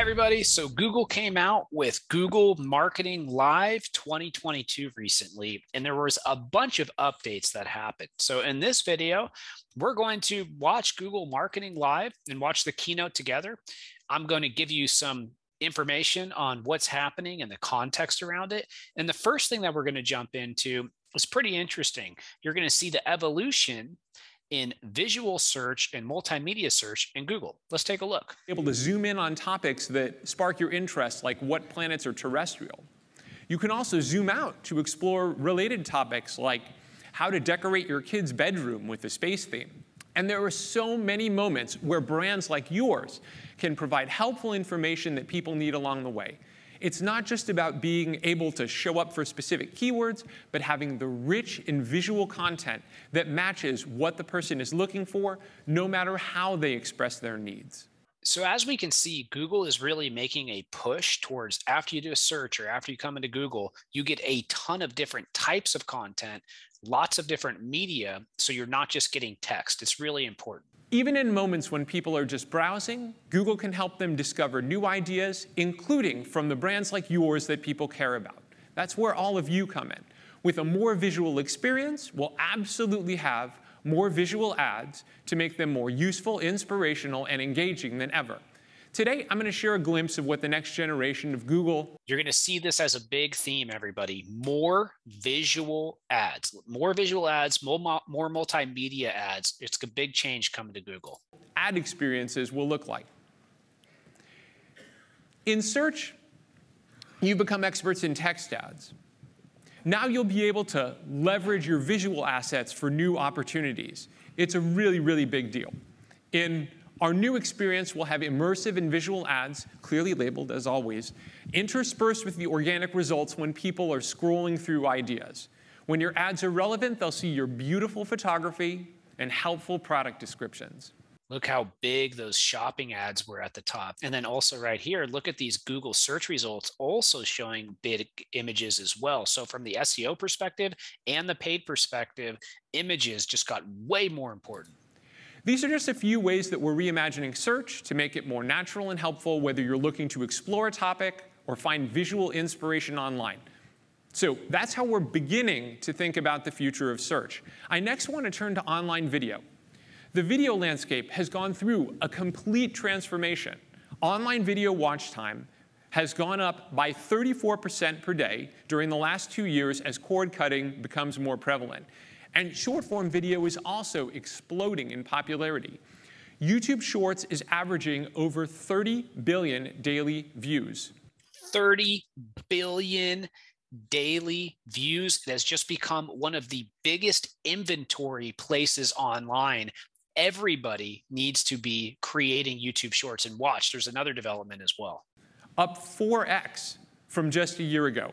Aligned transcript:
Everybody. 0.00 0.42
So, 0.42 0.66
Google 0.66 1.04
came 1.04 1.36
out 1.36 1.66
with 1.70 2.00
Google 2.08 2.56
Marketing 2.56 3.26
Live 3.26 3.82
2022 3.92 4.90
recently, 4.96 5.62
and 5.74 5.84
there 5.84 5.94
was 5.94 6.18
a 6.24 6.34
bunch 6.34 6.78
of 6.78 6.90
updates 6.98 7.52
that 7.52 7.66
happened. 7.66 8.08
So, 8.18 8.40
in 8.40 8.60
this 8.60 8.80
video, 8.80 9.28
we're 9.76 9.92
going 9.92 10.22
to 10.22 10.46
watch 10.58 10.96
Google 10.96 11.26
Marketing 11.26 11.74
Live 11.74 12.14
and 12.30 12.40
watch 12.40 12.64
the 12.64 12.72
keynote 12.72 13.14
together. 13.14 13.58
I'm 14.08 14.24
going 14.24 14.40
to 14.40 14.48
give 14.48 14.70
you 14.70 14.88
some 14.88 15.32
information 15.60 16.32
on 16.32 16.64
what's 16.64 16.86
happening 16.86 17.42
and 17.42 17.52
the 17.52 17.58
context 17.58 18.22
around 18.22 18.54
it. 18.54 18.66
And 18.96 19.06
the 19.06 19.12
first 19.12 19.50
thing 19.50 19.60
that 19.60 19.74
we're 19.74 19.84
going 19.84 19.94
to 19.96 20.02
jump 20.02 20.30
into 20.32 20.88
is 21.14 21.26
pretty 21.26 21.54
interesting. 21.54 22.16
You're 22.42 22.54
going 22.54 22.66
to 22.66 22.74
see 22.74 22.88
the 22.88 23.06
evolution 23.06 23.98
in 24.50 24.74
visual 24.82 25.38
search 25.38 25.90
and 25.94 26.04
multimedia 26.04 26.70
search 26.70 27.12
in 27.14 27.24
Google. 27.24 27.56
Let's 27.70 27.84
take 27.84 28.00
a 28.00 28.04
look. 28.04 28.36
Able 28.48 28.64
to 28.64 28.74
zoom 28.74 29.04
in 29.04 29.18
on 29.18 29.34
topics 29.34 29.86
that 29.88 30.28
spark 30.28 30.58
your 30.58 30.70
interest, 30.70 31.22
like 31.24 31.38
what 31.40 31.68
planets 31.68 32.06
are 32.06 32.12
terrestrial. 32.12 32.84
You 33.48 33.58
can 33.58 33.70
also 33.70 34.00
zoom 34.00 34.28
out 34.28 34.62
to 34.64 34.78
explore 34.78 35.30
related 35.30 35.84
topics 35.84 36.38
like 36.38 36.62
how 37.12 37.30
to 37.30 37.40
decorate 37.40 37.88
your 37.88 38.00
kid's 38.00 38.32
bedroom 38.32 38.86
with 38.86 39.04
a 39.04 39.10
space 39.10 39.44
theme. 39.44 39.84
And 40.16 40.28
there 40.28 40.44
are 40.44 40.50
so 40.50 40.96
many 40.96 41.28
moments 41.30 41.74
where 41.82 42.00
brands 42.00 42.50
like 42.50 42.70
yours 42.70 43.20
can 43.58 43.76
provide 43.76 44.08
helpful 44.08 44.52
information 44.52 45.14
that 45.14 45.28
people 45.28 45.54
need 45.54 45.74
along 45.74 46.02
the 46.02 46.10
way. 46.10 46.38
It's 46.80 47.00
not 47.00 47.26
just 47.26 47.48
about 47.48 47.80
being 47.80 48.18
able 48.22 48.50
to 48.52 48.66
show 48.66 48.98
up 48.98 49.12
for 49.12 49.24
specific 49.24 49.74
keywords, 49.74 50.24
but 50.50 50.62
having 50.62 50.98
the 50.98 51.06
rich 51.06 51.62
and 51.68 51.82
visual 51.82 52.26
content 52.26 52.82
that 53.12 53.28
matches 53.28 53.86
what 53.86 54.16
the 54.16 54.24
person 54.24 54.60
is 54.60 54.72
looking 54.72 55.04
for, 55.04 55.38
no 55.66 55.86
matter 55.86 56.16
how 56.16 56.56
they 56.56 56.72
express 56.72 57.18
their 57.18 57.36
needs. 57.36 57.88
So 58.22 58.44
as 58.44 58.66
we 58.66 58.76
can 58.76 58.90
see, 58.90 59.28
Google 59.30 59.64
is 59.64 59.80
really 59.80 60.10
making 60.10 60.50
a 60.50 60.66
push 60.70 61.20
towards 61.20 61.60
after 61.66 61.96
you 61.96 62.02
do 62.02 62.12
a 62.12 62.16
search 62.16 62.60
or 62.60 62.68
after 62.68 62.92
you 62.92 62.98
come 62.98 63.16
into 63.16 63.28
Google, 63.28 63.74
you 63.92 64.04
get 64.04 64.20
a 64.22 64.42
ton 64.42 64.82
of 64.82 64.94
different 64.94 65.32
types 65.32 65.74
of 65.74 65.86
content, 65.86 66.42
lots 66.84 67.18
of 67.18 67.26
different 67.26 67.62
media. 67.62 68.22
So 68.38 68.52
you're 68.52 68.66
not 68.66 68.90
just 68.90 69.12
getting 69.12 69.36
text. 69.40 69.80
It's 69.80 70.00
really 70.00 70.26
important. 70.26 70.69
Even 70.92 71.16
in 71.16 71.32
moments 71.32 71.70
when 71.70 71.86
people 71.86 72.16
are 72.16 72.24
just 72.24 72.50
browsing, 72.50 73.14
Google 73.28 73.56
can 73.56 73.72
help 73.72 73.96
them 73.96 74.16
discover 74.16 74.60
new 74.60 74.86
ideas, 74.86 75.46
including 75.56 76.24
from 76.24 76.48
the 76.48 76.56
brands 76.56 76.92
like 76.92 77.08
yours 77.08 77.46
that 77.46 77.62
people 77.62 77.86
care 77.86 78.16
about. 78.16 78.42
That's 78.74 78.98
where 78.98 79.14
all 79.14 79.38
of 79.38 79.48
you 79.48 79.68
come 79.68 79.92
in. 79.92 80.04
With 80.42 80.58
a 80.58 80.64
more 80.64 80.96
visual 80.96 81.38
experience, 81.38 82.12
we'll 82.12 82.34
absolutely 82.40 83.14
have 83.16 83.60
more 83.84 84.10
visual 84.10 84.56
ads 84.58 85.04
to 85.26 85.36
make 85.36 85.56
them 85.56 85.72
more 85.72 85.90
useful, 85.90 86.40
inspirational, 86.40 87.26
and 87.26 87.40
engaging 87.40 87.98
than 87.98 88.10
ever. 88.10 88.38
Today, 88.92 89.24
I'm 89.30 89.38
going 89.38 89.46
to 89.46 89.52
share 89.52 89.76
a 89.76 89.78
glimpse 89.78 90.18
of 90.18 90.24
what 90.24 90.40
the 90.40 90.48
next 90.48 90.74
generation 90.74 91.32
of 91.32 91.46
Google. 91.46 91.96
You're 92.06 92.18
going 92.18 92.26
to 92.26 92.32
see 92.32 92.58
this 92.58 92.80
as 92.80 92.96
a 92.96 93.00
big 93.00 93.36
theme, 93.36 93.70
everybody. 93.72 94.26
More 94.28 94.90
visual 95.06 96.00
ads, 96.10 96.56
more 96.66 96.92
visual 96.92 97.28
ads, 97.28 97.62
more, 97.62 98.00
more 98.08 98.28
multimedia 98.28 99.14
ads. 99.14 99.54
It's 99.60 99.80
a 99.84 99.86
big 99.86 100.12
change 100.12 100.50
coming 100.50 100.74
to 100.74 100.80
Google. 100.80 101.20
Ad 101.56 101.76
experiences 101.76 102.50
will 102.50 102.68
look 102.68 102.88
like. 102.88 103.06
In 105.46 105.62
search, 105.62 106.16
you 107.20 107.36
become 107.36 107.62
experts 107.62 108.02
in 108.02 108.12
text 108.12 108.52
ads. 108.52 108.92
Now 109.84 110.06
you'll 110.06 110.24
be 110.24 110.44
able 110.44 110.64
to 110.64 110.96
leverage 111.08 111.66
your 111.66 111.78
visual 111.78 112.26
assets 112.26 112.72
for 112.72 112.90
new 112.90 113.16
opportunities. 113.16 114.08
It's 114.36 114.56
a 114.56 114.60
really, 114.60 114.98
really 114.98 115.26
big 115.26 115.52
deal. 115.52 115.72
In 116.32 116.68
our 117.00 117.14
new 117.14 117.36
experience 117.36 117.94
will 117.94 118.04
have 118.04 118.20
immersive 118.20 118.76
and 118.76 118.90
visual 118.90 119.26
ads, 119.26 119.66
clearly 119.80 120.14
labeled 120.14 120.52
as 120.52 120.66
always, 120.66 121.12
interspersed 121.52 122.24
with 122.24 122.36
the 122.36 122.46
organic 122.46 122.94
results 122.94 123.38
when 123.38 123.52
people 123.52 123.92
are 123.92 124.00
scrolling 124.00 124.58
through 124.58 124.86
ideas. 124.86 125.48
When 125.86 126.00
your 126.00 126.12
ads 126.16 126.44
are 126.44 126.50
relevant, 126.50 127.00
they'll 127.00 127.10
see 127.10 127.28
your 127.28 127.46
beautiful 127.46 128.04
photography 128.04 128.86
and 129.18 129.32
helpful 129.32 129.78
product 129.78 130.20
descriptions. 130.20 130.92
Look 131.30 131.46
how 131.46 131.68
big 131.80 132.16
those 132.16 132.36
shopping 132.36 132.92
ads 132.92 133.26
were 133.26 133.40
at 133.40 133.54
the 133.54 133.62
top. 133.62 133.94
And 134.02 134.12
then 134.12 134.24
also 134.24 134.58
right 134.58 134.80
here, 134.80 135.04
look 135.04 135.28
at 135.28 135.38
these 135.38 135.58
Google 135.58 135.94
search 135.94 136.28
results 136.28 136.72
also 136.78 137.22
showing 137.22 137.76
big 137.82 138.08
images 138.32 138.80
as 138.80 138.96
well. 139.00 139.24
So 139.26 139.44
from 139.44 139.62
the 139.62 139.76
SEO 139.80 140.18
perspective 140.18 140.72
and 141.06 141.28
the 141.28 141.36
paid 141.36 141.66
perspective, 141.66 142.36
images 142.72 143.26
just 143.26 143.46
got 143.46 143.62
way 143.86 144.08
more 144.08 144.32
important. 144.32 144.74
These 145.44 145.64
are 145.64 145.68
just 145.68 145.88
a 145.88 145.94
few 145.94 146.20
ways 146.20 146.50
that 146.50 146.60
we're 146.60 146.74
reimagining 146.74 147.36
search 147.36 147.82
to 147.84 147.94
make 147.94 148.14
it 148.16 148.26
more 148.26 148.42
natural 148.42 148.90
and 148.90 149.00
helpful 149.00 149.40
whether 149.40 149.62
you're 149.62 149.76
looking 149.76 150.08
to 150.08 150.22
explore 150.22 150.66
a 150.66 150.70
topic 150.70 151.24
or 151.46 151.56
find 151.56 151.88
visual 151.88 152.30
inspiration 152.30 152.98
online. 152.98 153.38
So 154.12 154.36
that's 154.50 154.74
how 154.74 154.84
we're 154.84 155.00
beginning 155.00 155.78
to 155.80 155.92
think 155.92 156.16
about 156.16 156.44
the 156.44 156.50
future 156.50 156.90
of 156.90 157.00
search. 157.00 157.42
I 157.70 157.80
next 157.80 158.08
want 158.08 158.26
to 158.26 158.30
turn 158.30 158.54
to 158.56 158.62
online 158.64 159.08
video. 159.08 159.40
The 160.12 160.22
video 160.22 160.56
landscape 160.56 161.10
has 161.12 161.28
gone 161.28 161.54
through 161.54 161.96
a 162.02 162.08
complete 162.08 162.74
transformation. 162.74 163.58
Online 164.02 164.42
video 164.42 164.72
watch 164.72 165.12
time 165.12 165.46
has 165.90 166.12
gone 166.12 166.40
up 166.40 166.74
by 166.74 166.92
34% 166.92 168.02
per 168.02 168.12
day 168.12 168.50
during 168.68 168.88
the 168.88 168.96
last 168.96 169.30
two 169.30 169.46
years 169.46 169.80
as 169.80 169.98
cord 169.98 170.32
cutting 170.32 170.82
becomes 170.82 171.18
more 171.18 171.36
prevalent. 171.36 171.84
And 172.34 172.56
short 172.56 172.84
form 172.84 173.10
video 173.10 173.44
is 173.46 173.58
also 173.64 174.08
exploding 174.10 174.92
in 174.92 175.04
popularity. 175.04 175.80
YouTube 176.40 176.80
Shorts 176.80 177.24
is 177.28 177.44
averaging 177.50 178.08
over 178.14 178.46
30 178.46 179.02
billion 179.24 179.74
daily 179.82 180.30
views. 180.36 180.92
30 181.52 182.04
billion 182.48 183.28
daily 183.90 184.58
views. 184.68 185.20
It 185.26 185.30
has 185.30 185.44
just 185.44 185.68
become 185.68 186.06
one 186.08 186.34
of 186.34 186.48
the 186.48 186.66
biggest 186.82 187.36
inventory 187.44 188.32
places 188.32 188.92
online. 188.96 189.70
Everybody 190.16 191.04
needs 191.10 191.44
to 191.44 191.56
be 191.56 191.98
creating 192.00 192.58
YouTube 192.58 192.92
Shorts 192.92 193.26
and 193.26 193.38
watch. 193.38 193.72
There's 193.72 193.86
another 193.86 194.12
development 194.12 194.62
as 194.62 194.74
well. 194.78 195.04
Up 195.58 195.76
4x 195.78 196.78
from 197.08 197.30
just 197.30 197.58
a 197.58 197.62
year 197.62 197.86
ago. 197.86 198.12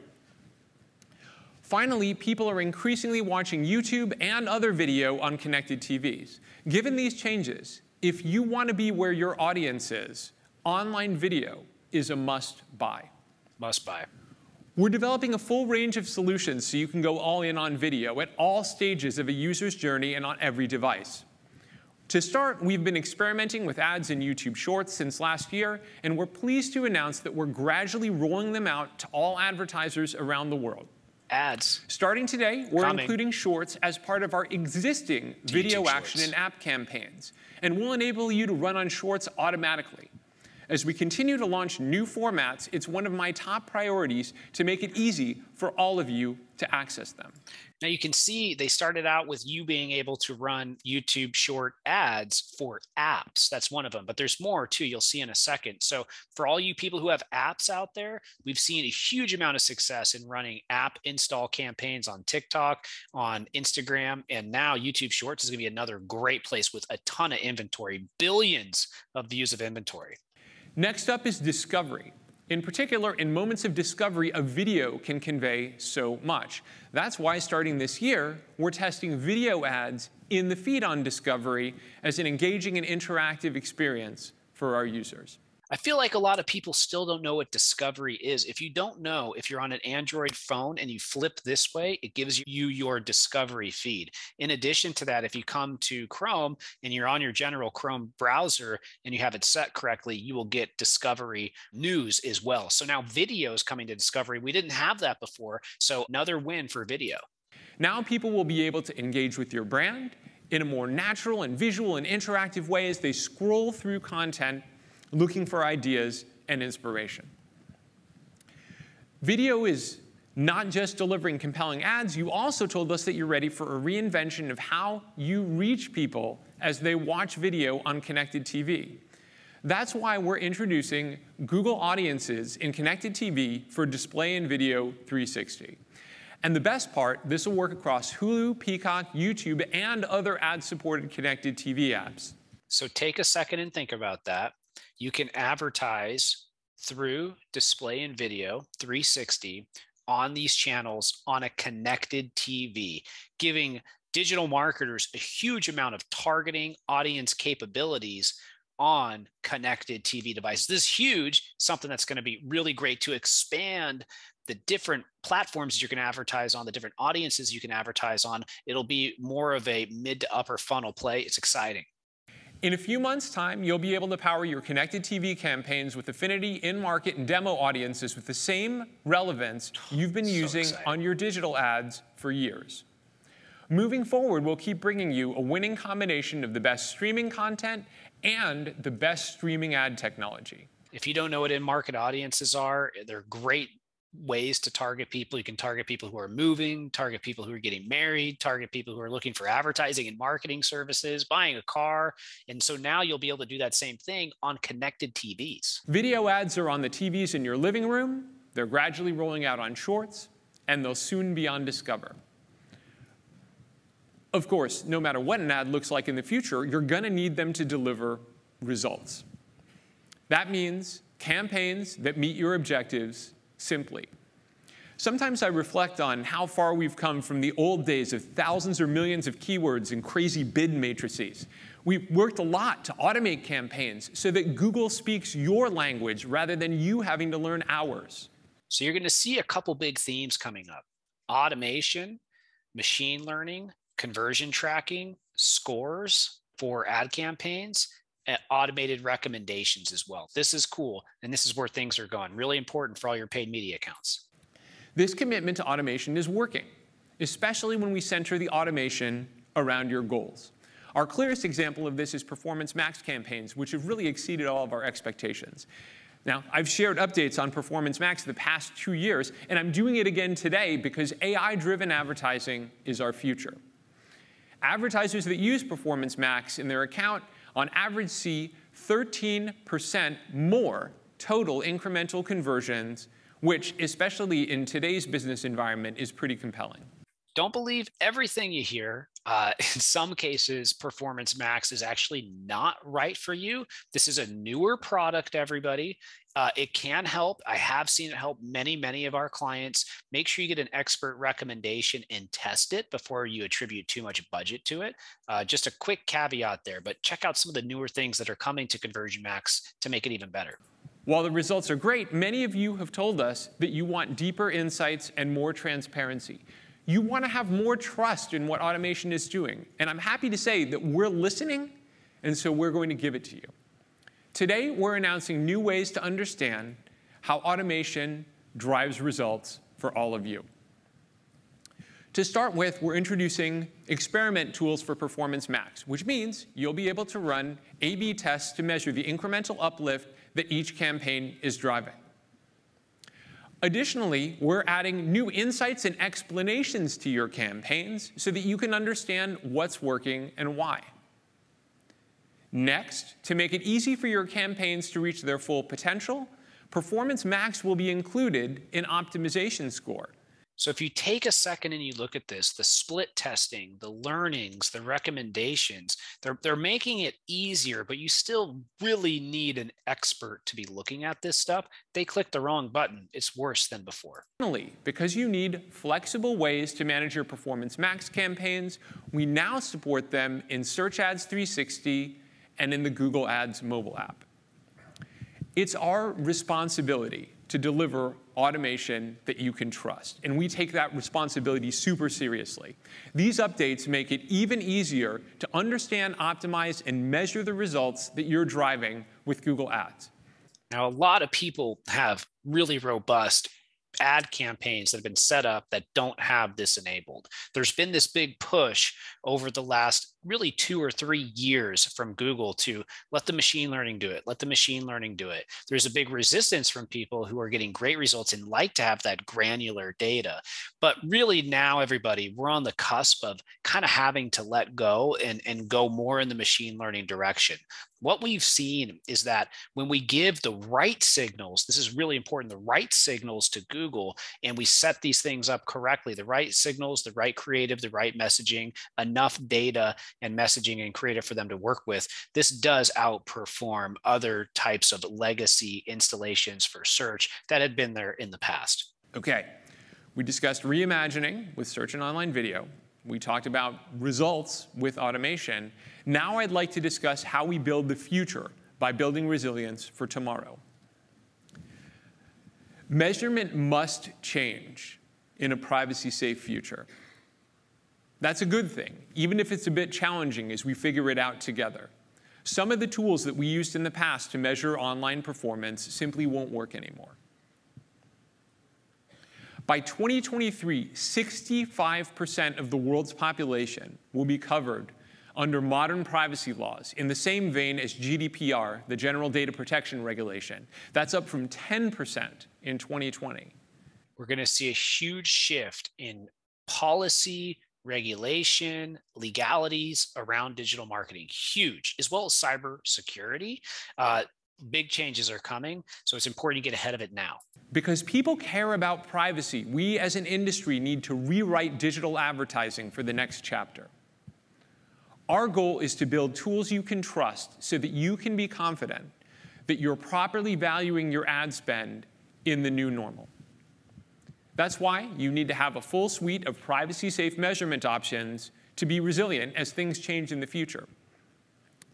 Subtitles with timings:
[1.67, 6.39] Finally, people are increasingly watching YouTube and other video on connected TVs.
[6.69, 10.31] Given these changes, if you want to be where your audience is,
[10.63, 13.09] online video is a must buy.
[13.59, 14.05] Must buy.
[14.77, 18.21] We're developing a full range of solutions so you can go all in on video
[18.21, 21.25] at all stages of a user's journey and on every device.
[22.07, 26.27] To start, we've been experimenting with ads in YouTube Shorts since last year, and we're
[26.27, 30.87] pleased to announce that we're gradually rolling them out to all advertisers around the world
[31.29, 31.81] ads.
[31.87, 33.03] Starting today, we're Coming.
[33.03, 38.31] including shorts as part of our existing video action and app campaigns, and we'll enable
[38.31, 40.09] you to run on shorts automatically.
[40.69, 44.83] As we continue to launch new formats, it's one of my top priorities to make
[44.83, 47.31] it easy for all of you to access them.
[47.81, 51.75] Now you can see they started out with you being able to run YouTube short
[51.85, 53.47] ads for apps.
[53.47, 54.85] That's one of them, but there's more too.
[54.85, 55.77] You'll see in a second.
[55.79, 59.55] So for all you people who have apps out there, we've seen a huge amount
[59.55, 65.45] of success in running app install campaigns on TikTok, on Instagram, and now YouTube Shorts
[65.45, 69.53] is going to be another great place with a ton of inventory, billions of views
[69.53, 70.17] of inventory.
[70.79, 72.13] Next up is discovery.
[72.51, 76.63] In particular, in moments of discovery, a video can convey so much.
[76.93, 82.19] That's why starting this year, we're testing video ads in the feed on Discovery as
[82.19, 85.39] an engaging and interactive experience for our users.
[85.69, 88.45] I feel like a lot of people still don't know what discovery is.
[88.45, 91.99] If you don't know, if you're on an Android phone and you flip this way,
[92.01, 94.11] it gives you your discovery feed.
[94.39, 98.13] In addition to that, if you come to Chrome and you're on your general Chrome
[98.17, 102.69] browser and you have it set correctly, you will get discovery news as well.
[102.69, 104.39] So now video is coming to discovery.
[104.39, 105.61] We didn't have that before.
[105.81, 107.17] So another win for video.
[107.77, 110.11] Now people will be able to engage with your brand
[110.49, 114.63] in a more natural and visual and interactive way as they scroll through content
[115.11, 117.27] looking for ideas and inspiration.
[119.21, 119.99] Video is
[120.35, 124.51] not just delivering compelling ads, you also told us that you're ready for a reinvention
[124.51, 128.97] of how you reach people as they watch video on connected TV.
[129.63, 131.17] That's why we're introducing
[131.47, 135.77] Google Audiences in connected TV for display and video 360.
[136.43, 141.57] And the best part, this will work across Hulu, Peacock, YouTube, and other ad-supported connected
[141.57, 142.33] TV apps.
[142.67, 144.53] So take a second and think about that
[144.97, 146.47] you can advertise
[146.79, 149.67] through display and video 360
[150.07, 153.01] on these channels on a connected TV,
[153.39, 153.81] giving
[154.13, 158.39] digital marketers a huge amount of targeting audience capabilities
[158.79, 160.67] on connected TV devices.
[160.67, 164.05] This is huge, something that's going to be really great to expand
[164.47, 168.43] the different platforms you can advertise on, the different audiences you can advertise on.
[168.65, 171.21] It'll be more of a mid to upper funnel play.
[171.21, 171.83] It's exciting.
[172.63, 176.09] In a few months' time, you'll be able to power your connected TV campaigns with
[176.09, 180.87] affinity, in-market, and demo audiences with the same relevance you've been so using exciting.
[180.87, 182.83] on your digital ads for years.
[183.69, 187.85] Moving forward, we'll keep bringing you a winning combination of the best streaming content
[188.23, 190.67] and the best streaming ad technology.
[190.91, 193.69] If you don't know what in-market audiences are, they're great
[194.13, 195.37] ways to target people.
[195.37, 198.93] You can target people who are moving, target people who are getting married, target people
[198.93, 202.13] who are looking for advertising and marketing services, buying a car.
[202.47, 205.81] And so now you'll be able to do that same thing on connected TVs.
[205.87, 208.25] Video ads are on the TVs in your living room.
[208.53, 210.29] They're gradually rolling out on Shorts,
[210.67, 212.15] and they'll soon be on Discover.
[214.33, 217.09] Of course, no matter what an ad looks like in the future, you're going to
[217.09, 218.19] need them to deliver
[218.61, 219.23] results.
[220.29, 224.05] That means campaigns that meet your objectives simply.
[224.99, 228.87] Sometimes I reflect on how far we've come from the old days of thousands or
[228.87, 231.45] millions of keywords and crazy bid matrices.
[231.85, 236.79] We've worked a lot to automate campaigns so that Google speaks your language rather than
[236.79, 238.29] you having to learn ours.
[238.69, 240.83] So you're going to see a couple big themes coming up.
[241.29, 242.19] Automation,
[242.73, 247.87] machine learning, conversion tracking, scores for ad campaigns,
[248.49, 250.29] automated recommendations as well.
[250.33, 251.05] This is cool.
[251.23, 252.35] And this is where things are going.
[252.35, 254.25] Really important for all your paid media accounts.
[254.95, 256.65] This commitment to automation is working,
[257.19, 260.51] especially when we center the automation around your goals.
[260.95, 264.73] Our clearest example of this is Performance Max campaigns, which have really exceeded all of
[264.73, 265.67] our expectations.
[266.25, 270.07] Now, I've shared updates on Performance Max the past two years, and I'm doing it
[270.07, 273.55] again today because AI-driven advertising is our future.
[274.61, 277.23] Advertisers that use Performance Max in their account
[277.57, 278.53] on average see
[278.87, 283.07] 13% more total incremental conversions,
[283.41, 286.83] which, especially in today's business environment, is pretty compelling.
[287.37, 289.09] Don't believe everything you hear.
[289.23, 293.63] Uh, in some cases, Performance Max is actually not right for you.
[293.93, 295.99] This is a newer product, everybody.
[296.35, 297.39] Uh, it can help.
[297.45, 299.85] I have seen it help many, many of our clients.
[300.11, 304.27] Make sure you get an expert recommendation and test it before you attribute too much
[304.31, 304.95] budget to it.
[305.27, 308.31] Uh, just a quick caveat there, but check out some of the newer things that
[308.31, 310.57] are coming to Conversion Max to make it even better.
[311.05, 314.49] While the results are great, many of you have told us that you want deeper
[314.49, 316.41] insights and more transparency.
[316.87, 319.65] You want to have more trust in what automation is doing.
[319.77, 321.71] And I'm happy to say that we're listening,
[322.23, 323.43] and so we're going to give it to you.
[324.33, 326.77] Today, we're announcing new ways to understand
[327.21, 328.25] how automation
[328.55, 330.45] drives results for all of you.
[332.13, 337.05] To start with, we're introducing experiment tools for Performance Max, which means you'll be able
[337.05, 341.93] to run A-B tests to measure the incremental uplift that each campaign is driving.
[343.63, 349.37] Additionally, we're adding new insights and explanations to your campaigns so that you can understand
[349.41, 350.81] what's working and why.
[352.51, 356.27] Next, to make it easy for your campaigns to reach their full potential,
[356.69, 360.09] Performance Max will be included in Optimization Score.
[360.57, 363.91] So if you take a second and you look at this, the split testing, the
[363.91, 370.41] learnings, the recommendations, they're, they're making it easier, but you still really need an expert
[370.47, 371.67] to be looking at this stuff.
[371.93, 373.07] They click the wrong button.
[373.13, 374.23] It's worse than before.
[374.39, 378.79] Finally, because you need flexible ways to manage your Performance Max campaigns,
[379.11, 382.19] we now support them in Search Ads 360
[382.57, 384.23] and in the Google Ads mobile app.
[385.55, 390.19] It's our responsibility to deliver automation that you can trust.
[390.23, 392.77] And we take that responsibility super seriously.
[393.15, 398.45] These updates make it even easier to understand, optimize, and measure the results that you're
[398.45, 400.11] driving with Google Ads.
[400.71, 403.49] Now, a lot of people have really robust
[403.99, 407.27] ad campaigns that have been set up that don't have this enabled.
[407.53, 412.53] There's been this big push over the last really two or three years from Google
[412.53, 415.45] to let the machine learning do it, let the machine learning do it.
[415.69, 419.01] There's a big resistance from people who are getting great results and like to have
[419.03, 420.41] that granular data.
[420.81, 425.15] But really now, everybody, we're on the cusp of kind of having to let go
[425.23, 427.57] and, and go more in the machine learning direction
[427.99, 432.51] what we've seen is that when we give the right signals, this is really important,
[432.51, 437.03] the right signals to Google, and we set these things up correctly, the right signals,
[437.03, 441.57] the right creative, the right messaging, enough data and messaging and creative for them to
[441.57, 447.93] work with, this does outperform other types of legacy installations for search that had been
[447.93, 448.93] there in the past.
[449.15, 449.45] Okay.
[450.15, 452.67] We discussed reimagining with search and online video.
[453.07, 455.71] We talked about results with automation.
[456.05, 460.59] Now I'd like to discuss how we build the future by building resilience for tomorrow.
[462.89, 464.99] Measurement must change
[465.37, 466.85] in a privacy safe future.
[468.19, 471.39] That's a good thing, even if it's a bit challenging as we figure it out
[471.39, 471.89] together.
[472.43, 476.25] Some of the tools that we used in the past to measure online performance simply
[476.25, 477.16] won't work anymore.
[479.67, 484.93] By 2023, 65% of the world's population will be covered
[485.35, 490.65] under modern privacy laws in the same vein as GDPR, the General Data Protection Regulation.
[490.93, 493.53] That's up from 10% in 2020.
[494.17, 496.29] We're going to see a huge shift in
[496.65, 503.61] policy, regulation, legalities around digital marketing, huge, as well as cyber security.
[503.97, 504.23] Uh,
[504.69, 507.39] big changes are coming, so it's important to get ahead of it now.
[507.71, 513.03] Because people care about privacy, we as an industry need to rewrite digital advertising for
[513.03, 513.89] the next chapter.
[515.29, 519.11] Our goal is to build tools you can trust so that you can be confident
[519.67, 522.05] that you're properly valuing your ad spend
[522.45, 523.27] in the new normal.
[524.55, 529.01] That's why you need to have a full suite of privacy-safe measurement options to be
[529.01, 530.87] resilient as things change in the future.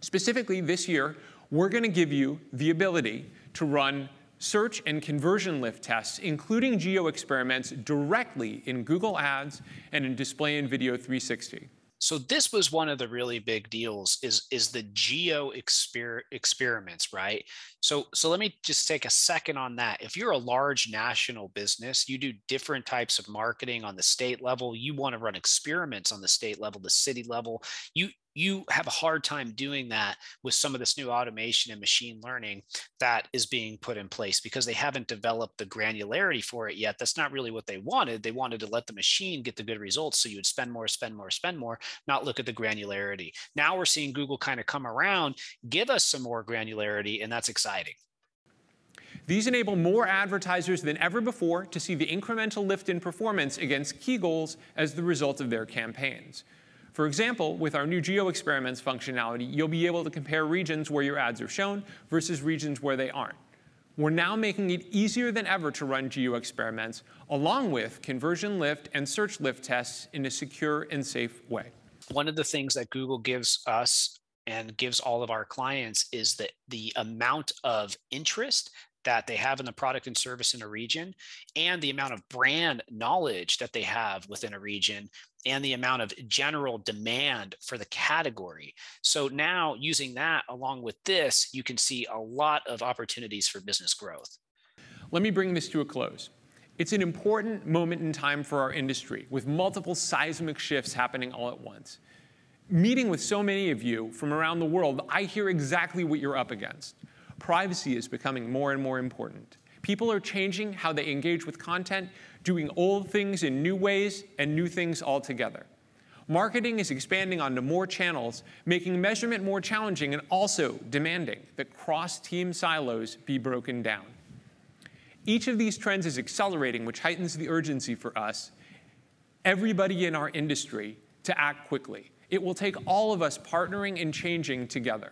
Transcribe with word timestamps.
Specifically, 0.02 0.62
this 0.62 0.88
year, 0.88 1.18
we're 1.54 1.70
going 1.70 1.84
to 1.84 1.90
give 1.90 2.12
you 2.12 2.40
the 2.52 2.72
ability 2.72 3.32
to 3.54 3.64
run 3.64 4.10
search 4.40 4.82
and 4.88 5.04
conversion 5.04 5.62
lift 5.62 5.84
tests, 5.84 6.18
including 6.18 6.80
geo 6.80 7.06
experiments, 7.06 7.70
directly 7.70 8.64
in 8.66 8.84
Google 8.84 9.20
Ads 9.20 9.62
and 9.92 10.04
in 10.04 10.16
Display 10.16 10.58
and 10.58 10.68
Video 10.68 10.98
360. 10.98 11.70
So 12.00 12.18
this 12.18 12.52
was 12.52 12.72
one 12.72 12.90
of 12.90 12.98
the 12.98 13.08
really 13.08 13.40
big 13.40 13.70
deals 13.70 14.18
is 14.22 14.48
is 14.52 14.72
the 14.72 14.84
geo 14.92 15.52
exper- 15.52 16.24
experiments, 16.32 17.14
right? 17.14 17.46
So 17.82 18.08
so 18.14 18.30
let 18.30 18.42
me 18.42 18.58
just 18.62 18.90
take 18.90 19.06
a 19.06 19.10
second 19.10 19.58
on 19.58 19.78
that. 19.78 20.02
If 20.02 20.18
you're 20.18 20.32
a 20.32 20.38
large 20.38 20.90
national 20.92 21.50
business, 21.50 22.10
you 22.10 22.18
do 22.18 22.34
different 22.50 22.86
types 22.86 23.20
of 23.20 23.30
marketing 23.30 23.86
on 23.86 23.96
the 23.96 24.04
state 24.04 24.42
level, 24.42 24.76
you 24.76 24.94
want 24.96 25.14
to 25.14 25.20
run 25.20 25.36
experiments 25.36 26.12
on 26.12 26.20
the 26.20 26.28
state 26.28 26.60
level, 26.60 26.82
the 26.82 26.90
city 26.90 27.24
level. 27.24 27.64
You 27.94 28.10
you 28.34 28.64
have 28.70 28.88
a 28.88 28.92
hard 28.92 29.24
time 29.24 29.52
doing 29.52 29.90
that 29.90 30.18
with 30.44 30.54
some 30.54 30.74
of 30.74 30.80
this 30.80 30.98
new 30.98 31.10
automation 31.10 31.72
and 31.72 31.80
machine 31.80 32.20
learning 32.24 32.62
that 33.00 33.28
is 33.34 33.46
being 33.46 33.78
put 33.78 33.98
in 33.98 34.10
place 34.10 34.40
because 34.40 34.66
they 34.66 34.74
haven't 34.74 35.08
developed 35.08 35.58
the 35.58 35.66
granularity 35.66 36.44
for 36.44 36.70
it 36.70 36.76
yet. 36.76 36.98
That's 36.98 37.18
not 37.18 37.32
really 37.32 37.52
what 37.52 37.68
they 37.68 37.78
wanted. 37.78 38.24
They 38.24 38.32
wanted 38.32 38.60
to 38.62 38.68
let 38.68 38.88
the 38.88 38.94
machine 38.94 39.44
get 39.44 39.56
the 39.56 39.64
good 39.64 39.80
results. 39.80 40.20
So 40.20 40.30
you 40.30 40.38
would 40.38 40.46
spend 40.46 40.72
more, 40.72 40.88
spend 40.88 41.16
more, 41.16 41.32
spend 41.32 41.58
more, 41.58 41.80
not 42.08 42.26
look 42.26 42.40
at 42.40 42.46
the 42.46 42.54
granularity. 42.54 43.32
Now 43.56 43.78
we're 43.78 43.86
seeing 43.86 44.14
Google 44.14 44.38
kind 44.38 44.60
of 44.60 44.66
come 44.66 44.88
around, 44.88 45.36
give 45.70 45.90
us 45.90 46.04
some 46.04 46.22
more 46.22 46.44
granularity, 46.44 47.24
and 47.24 47.32
that's 47.32 47.50
exciting. 47.50 47.94
These 49.26 49.48
enable 49.48 49.78
more 49.78 50.06
advertisers 50.06 50.82
than 50.82 50.98
ever 50.98 51.22
before 51.22 51.66
to 51.68 51.80
see 51.80 51.96
the 51.96 52.06
incremental 52.06 52.68
lift 52.68 52.90
in 52.90 53.00
performance 53.00 53.58
against 53.58 54.02
key 54.02 54.18
goals 54.18 54.58
as 54.76 54.94
the 54.94 55.04
result 55.04 55.40
of 55.40 55.50
their 55.50 55.66
campaigns. 55.66 56.44
For 56.94 57.08
example, 57.08 57.58
with 57.58 57.74
our 57.74 57.88
new 57.88 58.02
Geo 58.02 58.28
Experiments 58.30 58.80
functionality, 58.80 59.52
you'll 59.52 59.68
be 59.68 59.88
able 59.88 60.04
to 60.04 60.12
compare 60.12 60.46
regions 60.46 60.92
where 60.92 61.04
your 61.04 61.18
ads 61.18 61.42
are 61.42 61.48
shown 61.48 61.84
versus 62.10 62.44
regions 62.44 62.82
where 62.82 62.96
they 62.96 63.10
aren't. 63.10 63.36
We're 63.98 64.12
now 64.12 64.36
making 64.36 64.70
it 64.70 64.86
easier 64.92 65.32
than 65.32 65.46
ever 65.46 65.72
to 65.72 65.86
run 65.86 66.10
geo 66.10 66.34
experiments, 66.34 67.04
along 67.30 67.72
with 67.72 68.02
conversion 68.02 68.58
lift 68.58 68.90
and 68.94 69.08
search 69.08 69.40
lift 69.40 69.64
tests 69.64 70.08
in 70.14 70.26
a 70.26 70.32
secure 70.32 70.88
and 70.90 71.06
safe 71.06 71.48
way. 71.50 71.72
One 72.12 72.28
of 72.28 72.36
the 72.36 72.44
things 72.44 72.74
that 72.74 72.90
Google 72.90 73.20
gives 73.20 73.60
us 73.68 74.20
and 74.48 74.76
gives 74.78 75.00
all 75.00 75.22
of 75.24 75.30
our 75.30 75.46
clients 75.46 76.08
is 76.12 76.36
that 76.36 76.52
the 76.68 76.92
amount 76.96 77.54
of 77.64 77.96
interest 78.10 78.72
that 79.06 79.28
they 79.28 79.36
have 79.36 79.60
in 79.60 79.66
the 79.66 79.72
product 79.72 80.08
and 80.08 80.18
service 80.18 80.54
in 80.54 80.62
a 80.62 80.68
region 80.68 81.14
and 81.56 81.82
the 81.82 81.90
amount 81.90 82.14
of 82.14 82.28
brand 82.30 82.84
knowledge 82.90 83.58
that 83.58 83.74
they 83.74 83.82
have 83.82 84.28
within 84.30 84.54
a 84.54 84.60
region 84.60 85.10
and 85.46 85.64
the 85.64 85.74
amount 85.74 86.02
of 86.02 86.14
general 86.28 86.78
demand 86.78 87.56
for 87.62 87.78
the 87.78 87.86
category. 87.86 88.74
So 89.02 89.28
now 89.28 89.76
using 89.78 90.14
that 90.16 90.44
along 90.50 90.82
with 90.82 90.96
this, 91.04 91.50
you 91.54 91.64
can 91.64 91.78
see 91.78 92.06
a 92.12 92.18
lot 92.18 92.62
of 92.68 92.82
opportunities 92.82 93.48
for 93.48 93.60
business 93.60 93.94
growth. 93.94 94.38
Let 95.12 95.22
me 95.22 95.32
bring 95.32 95.54
this 95.54 95.70
to 95.70 95.82
a 95.82 95.86
close. 95.86 96.30
It's 96.80 96.94
an 96.94 97.02
important 97.02 97.68
moment 97.68 98.02
in 98.02 98.12
time 98.12 98.44
for 98.44 98.62
our 98.62 98.74
industry 98.74 99.28
with 99.30 99.46
multiple 99.46 99.94
seismic 99.94 100.58
shifts 100.58 100.94
happening 100.94 101.32
all 101.32 101.50
at 101.50 101.60
once. 101.60 102.00
Meeting 102.70 103.10
with 103.10 103.22
so 103.22 103.44
many 103.44 103.70
of 103.70 103.84
you 103.84 104.12
from 104.12 104.34
around 104.34 104.60
the 104.60 104.66
world, 104.66 105.02
I 105.10 105.24
hear 105.24 105.50
exactly 105.50 106.04
what 106.04 106.20
you're 106.20 106.38
up 106.38 106.50
against 106.50 106.96
privacy 107.44 107.98
is 107.98 108.08
becoming 108.08 108.50
more 108.50 108.72
and 108.72 108.82
more 108.82 109.00
important. 109.00 109.58
People 109.82 110.10
are 110.10 110.22
changing 110.22 110.72
how 110.72 110.94
they 110.94 111.12
engage 111.12 111.46
with 111.46 111.60
content, 111.60 112.10
doing 112.46 112.70
old 112.78 113.10
things 113.12 113.44
in 113.44 113.62
new 113.62 113.76
ways 113.76 114.24
and 114.40 114.56
new 114.56 114.70
things 114.70 115.04
altogether. 115.04 115.66
Marketing 116.30 116.80
is 116.80 116.90
expanding 116.90 117.42
onto 117.42 117.60
more 117.60 117.86
channels, 117.86 118.44
making 118.66 119.00
measurement 119.00 119.44
more 119.44 119.60
challenging 119.60 120.14
and 120.14 120.24
also 120.30 120.80
demanding 120.90 121.42
that 121.58 121.76
cross-team 121.78 122.54
silos 122.54 123.18
be 123.18 123.38
broken 123.38 123.84
down. 123.84 124.06
Each 125.26 125.50
of 125.50 125.58
these 125.58 125.78
trends 125.78 126.06
is 126.06 126.18
accelerating, 126.18 126.86
which 126.86 127.02
heightens 127.02 127.36
the 127.36 127.50
urgency 127.50 127.94
for 127.94 128.18
us, 128.18 128.52
everybody 129.44 130.06
in 130.06 130.16
our 130.16 130.30
industry, 130.30 130.98
to 131.24 131.38
act 131.38 131.68
quickly. 131.68 132.10
It 132.30 132.42
will 132.42 132.54
take 132.54 132.78
all 132.86 133.12
of 133.12 133.22
us 133.22 133.38
partnering 133.38 134.02
and 134.02 134.14
changing 134.14 134.70
together. 134.70 135.12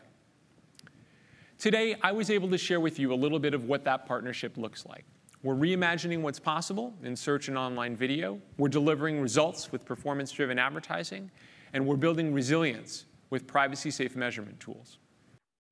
Today, 1.62 1.96
I 2.01 2.12
was 2.12 2.32
able 2.32 2.50
to 2.50 2.58
share 2.58 2.80
with 2.80 2.98
you 2.98 3.13
a 3.13 3.20
little 3.24 3.38
bit 3.38 3.53
of 3.53 3.65
what 3.65 3.84
that 3.84 4.08
partnership 4.08 4.58
looks 4.58 4.84
like. 4.84 5.06
We're 5.44 5.53
reimagining 5.53 6.24
what's 6.24 6.39
possible 6.39 6.96
in 7.03 7.15
search 7.15 7.50
and 7.50 7.58
online 7.58 7.96
video. 7.96 8.41
We're 8.58 8.68
delivering 8.68 9.22
results 9.22 9.72
with 9.72 9.86
performance-driven 9.86 10.58
advertising. 10.58 11.30
And 11.74 11.86
we're 11.86 11.98
building 11.98 12.34
resilience 12.34 13.06
with 13.30 13.46
privacy-safe 13.46 14.15
measurement 14.15 14.60
tools. 14.60 14.98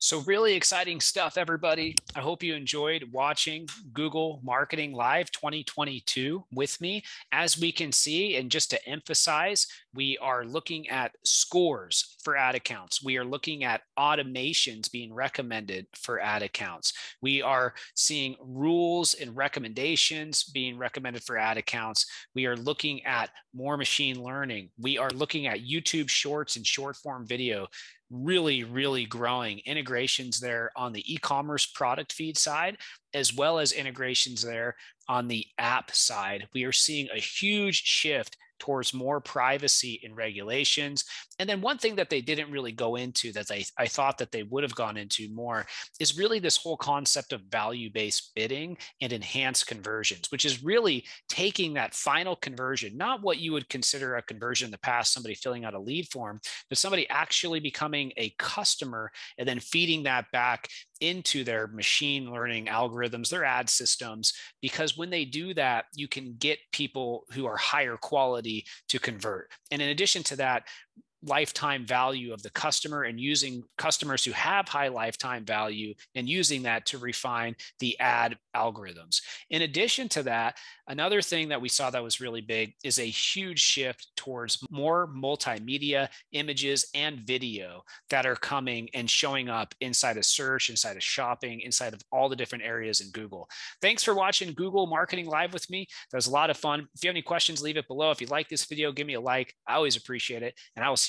So, 0.02 0.22
really 0.22 0.54
exciting 0.54 1.02
stuff, 1.02 1.38
everybody. 1.38 1.94
I 2.16 2.22
hope 2.22 2.42
you 2.42 2.56
enjoyed 2.56 3.04
watching 3.12 3.68
Google 3.92 4.40
Marketing 4.46 4.94
Live 4.94 5.30
2022 5.32 6.46
with 6.54 6.80
me. 6.80 7.04
As 7.34 7.60
we 7.60 7.74
can 7.74 7.92
see, 7.92 8.38
and 8.38 8.50
just 8.50 8.70
to 8.70 8.88
emphasize, 8.88 9.68
we 9.94 10.18
are 10.20 10.46
looking 10.46 10.88
at 10.88 11.16
scores 11.26 12.16
for 12.24 12.38
ad 12.38 12.56
accounts. 12.56 13.04
We 13.04 13.18
are 13.18 13.26
looking 13.26 13.66
at 13.66 13.82
automations 13.98 14.90
being 14.90 15.14
recommended 15.14 15.86
for 15.94 16.22
ad 16.22 16.44
accounts. 16.44 16.94
We 17.22 17.42
are 17.42 17.74
seeing 17.94 18.38
rules 18.40 19.16
and 19.16 19.36
recommendations 19.36 20.46
being 20.46 20.78
recommended 20.78 21.24
for 21.26 21.38
ad 21.38 21.58
accounts. 21.58 22.06
We 22.34 22.46
are 22.46 22.56
looking 22.56 23.06
at 23.06 23.32
more 23.54 23.76
machine 23.76 24.24
learning. 24.24 24.70
We 24.80 24.98
are 24.98 25.10
looking 25.10 25.48
at 25.48 25.60
YouTube 25.60 26.08
shorts 26.10 26.56
and 26.56 26.66
short 26.66 26.96
form 26.96 27.28
video 27.28 27.68
really, 28.10 28.64
really 28.64 29.06
growing 29.06 29.60
integrations 29.66 30.40
there 30.40 30.72
on 30.76 30.94
the 30.94 31.14
e-commerce 31.14 31.66
product 31.66 32.12
feed 32.14 32.38
side, 32.38 32.78
as 33.14 33.34
well 33.34 33.60
as 33.60 33.72
integrations 33.72 34.42
there 34.42 34.76
on 35.10 35.28
the 35.28 35.46
app 35.58 35.92
side. 35.92 36.48
We 36.54 36.64
are 36.64 36.72
seeing 36.72 37.10
a 37.14 37.20
huge 37.20 37.84
shift 37.84 38.38
towards 38.60 38.94
more 38.94 39.20
privacy 39.20 40.00
in 40.04 40.14
regulations. 40.14 41.06
And 41.40 41.50
then 41.50 41.62
one 41.62 41.78
thing 41.78 41.96
that 41.96 42.10
they 42.10 42.22
didn't 42.22 42.52
really 42.52 42.74
go 42.74 42.98
into 42.98 43.32
that 43.32 43.50
I, 43.50 43.64
I 43.78 43.88
thought 43.88 44.18
that 44.18 44.32
they 44.32 44.44
would 44.44 44.64
have 44.64 44.76
gone 44.76 44.98
into 44.98 45.30
more 45.30 45.66
is 46.00 46.18
really 46.18 46.40
this 46.40 46.58
whole 46.58 46.78
concept 46.78 47.34
of 47.34 47.42
value-based 47.50 48.34
bidding 48.36 48.78
and 49.02 49.14
enhanced 49.14 49.68
conversions, 49.68 50.32
which 50.32 50.46
is 50.46 50.64
really 50.64 51.06
taking 51.30 51.74
that 51.74 51.94
final 51.94 52.36
conversion, 52.36 52.98
not 52.98 53.22
what 53.22 53.40
you 53.40 53.54
would 53.54 53.70
consider 53.70 54.18
a 54.18 54.22
conversion 54.22 54.66
in 54.66 54.72
the 54.72 54.78
past, 54.80 55.14
somebody 55.14 55.36
filling 55.36 55.66
out 55.66 55.74
a 55.74 55.80
lead 55.80 56.08
form, 56.12 56.40
but 56.68 56.78
somebody 56.78 57.10
actually 57.10 57.62
becoming 57.62 58.12
a 58.18 58.34
customer 58.38 59.10
and 59.38 59.48
then 59.48 59.60
feeding 59.60 60.04
that 60.04 60.30
back 60.32 60.68
into 61.02 61.44
their 61.44 61.68
machine 61.68 62.32
learning 62.32 62.66
algorithms, 62.66 63.30
their 63.30 63.46
ad 63.46 63.70
systems, 63.70 64.34
because 64.62 64.98
when 64.98 65.10
they 65.10 65.26
do 65.26 65.54
that, 65.54 65.86
you 65.96 66.08
can 66.08 66.36
get 66.40 66.60
people 66.72 67.26
who 67.32 67.46
are 67.46 67.58
higher 67.58 67.98
quality 67.98 68.66
to 68.88 69.00
convert. 69.00 69.52
And 69.72 69.82
in 69.82 69.90
addition 69.90 70.24
to 70.24 70.36
that, 70.38 70.64
lifetime 71.24 71.86
value 71.86 72.34
of 72.34 72.42
the 72.44 72.50
customer 72.52 73.04
and 73.04 73.20
using 73.20 73.64
customers 73.78 74.24
who 74.24 74.32
have 74.32 74.68
high 74.68 74.88
lifetime 74.88 75.46
value 75.46 75.94
and 76.16 76.30
using 76.30 76.64
that 76.64 76.86
to 76.86 76.98
refine 76.98 77.56
the 77.80 78.00
ad 78.00 78.38
algorithms. 78.56 79.22
In 79.50 79.64
addition 79.64 80.08
to 80.10 80.24
that, 80.24 80.58
another 80.88 81.22
thing 81.22 81.50
that 81.50 81.62
we 81.62 81.70
saw 81.70 81.90
that 81.90 82.04
was 82.04 82.22
really 82.22 82.42
big 82.42 82.74
is 82.84 83.00
a 83.00 83.04
huge 83.04 83.60
shift 83.60 84.08
towards 84.16 84.66
more 84.70 85.08
multimedia 85.08 86.08
images 86.32 86.88
and 86.96 87.20
video 87.20 87.84
that 88.10 88.26
are 88.26 88.36
coming 88.36 88.90
and 88.94 89.10
showing 89.10 89.50
up 89.50 89.76
inside 89.82 90.18
of 90.18 90.26
search, 90.26 90.70
inside 90.70 90.96
of 90.96 91.04
shopping, 91.04 91.60
inside 91.62 91.94
of 91.94 92.02
all 92.12 92.30
the 92.30 92.36
different 92.36 92.64
areas 92.64 93.02
in 93.02 93.12
Google. 93.12 93.50
Thanks 93.82 94.04
for 94.04 94.14
watching 94.14 94.54
Google 94.54 94.88
Marketing 94.88 95.26
Live 95.26 95.54
with 95.54 95.70
me. 95.70 95.88
That 96.12 96.18
was 96.18 96.28
a 96.28 96.32
lot 96.32 96.50
of 96.50 96.58
fun. 96.58 96.88
If 96.96 97.04
you 97.04 97.10
have 97.10 97.14
any 97.14 97.22
questions, 97.22 97.62
leave 97.62 97.78
it 97.78 97.88
below. 97.88 98.12
If 98.12 98.22
you 98.22 98.28
like 98.28 98.50
this 98.50 98.66
video, 98.66 98.92
give 98.92 99.08
me 99.08 99.16
a 99.16 99.22
like. 99.22 99.54
I 99.68 99.76
always 99.76 99.98
appreciate 99.98 100.44
it. 100.44 100.56
And 100.76 100.86
I 100.86 100.90
will 100.90 100.98
see 100.98 101.09